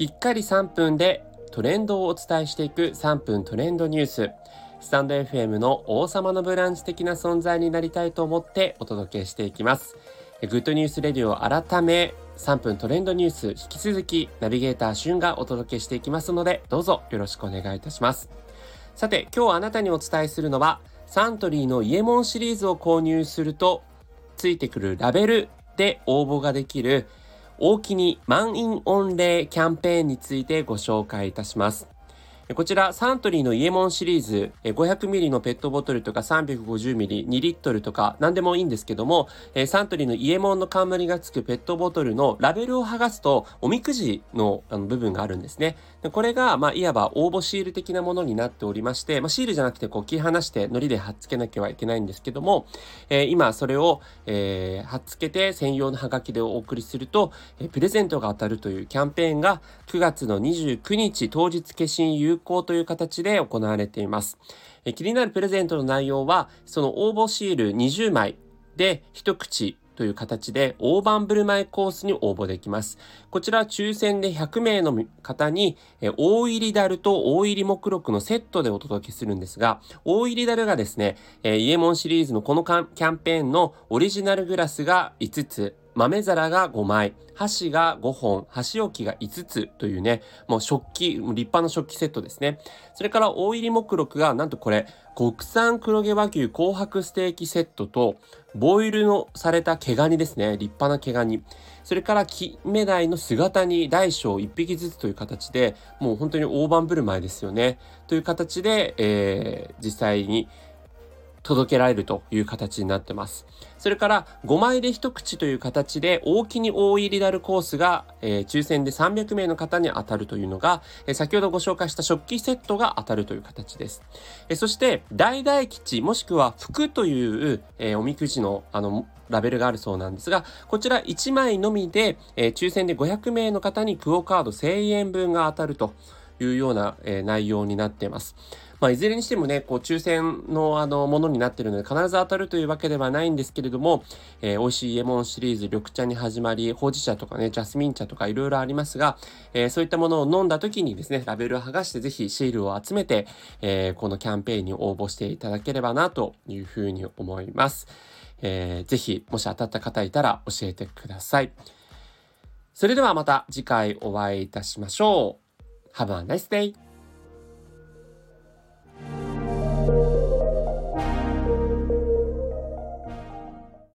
[0.00, 4.30] きっかり3分でトレンドをお伝えしていく3分トレンドニュース。
[4.80, 9.98] スタンド FM の王様のブランチ的な存在になりたいと思ってお届けしていきます。
[10.48, 18.30] グッドニュースレディオ改め3分トレンドニュース引き続きナビゲーターしゅんがお届けしていきますのでどうぞよろしくお願いいたします。
[18.94, 23.82] さて今日あなたにお伝えするのはサントリーの伊右衛門シリーズを購入すると
[24.38, 27.06] ついてくるラベルで応募ができる
[27.62, 31.88] 大きに満員御礼キャンペーンについてご紹介いたします。
[32.54, 39.28] こちらサントリーのイエモンシリーズ 500ml のペットボトルとか 350ml、2リットルとか何でもいいんですけども
[39.68, 45.76] サントリーのイエモンの冠がつくペットボトルのラベルを剥がすとおみくじの部分があるんですね。
[46.12, 52.66] これがまあいわば応募シール的なものになっておりまして、まあ、シールじゃなくてこう切り離して糊で貼っつけなきゃいけないんですけども、
[53.28, 57.30] 今それを、貼っつけて専用のハガキでお送りすると、
[57.70, 64.38] プレゼントが当たるというキャンペーンが9月の29日当日決心有行という形で行われています。
[64.84, 68.36] え気になるプレゼントの内容は、その応募シール20枚
[68.76, 72.96] で一口という形で大盤振る舞いコースに応募できます。
[73.30, 75.76] こちら抽選で100名の方に
[76.16, 92.58] 大入りダルと大入り目録のセットでお届けするんですが、大入りダルがですね、イエモンシリーズのこのキャンペーンのオリジナルグラスが5つ、豆皿が5枚、箸が5本、箸置きが5つというね、もう食器、立派な食器セットですね。
[92.94, 98.16] それから大入り目録が、なんとこれ、国産黒毛和牛紅白ステーキセットと、
[98.54, 100.56] ボイルのされた毛ガニですね。
[100.58, 101.42] 立派な毛ガニ。
[101.84, 107.78] それから金目鯛の姿に大小1匹ずつという形で、もう本当に大盤振る舞いですよね。
[108.06, 110.48] という形で、えー、実際に
[111.42, 113.46] 届けられるという形になってます。
[113.78, 124.02] それから5枚で一口という形で大きに大入りダルコースが、えー、抽選で300名の方に当たるというのが、えー、先ほどご紹介した食器セットが当たるという形です。
[124.48, 135.94] えー、そして大大吉もしくは福という、えおみくじのあのラベルがあるそうなんですが、こちら1枚のみで、え抽選で500名の方にクオカード1000円分が当たると
[136.40, 138.34] いうような、え内容になっています。
[138.80, 144.04] まあ、いずれにしてもね、こう、抽選のあの、ものになってるので、必ず当たるというわけではないんですけれども、
[144.40, 149.18] えー、美味しいエモンシリーズ、緑茶に始まり、ほうじ茶とかね、ジャスミン茶とかいろいろありますが、
[149.52, 153.26] えー、そういったものを飲んだ時にですね、ラベルを剥がして、ぜひシールを集めて、
[153.60, 157.86] えー、このキャンペーンに応募していただければな、というふうに思います。
[158.40, 161.52] えー、ぜひ、もし当たった方いたら教えてください。
[162.72, 165.38] それではまた次回お会いいたしましょ
[165.92, 165.92] う。
[165.92, 166.89] Have a nice day!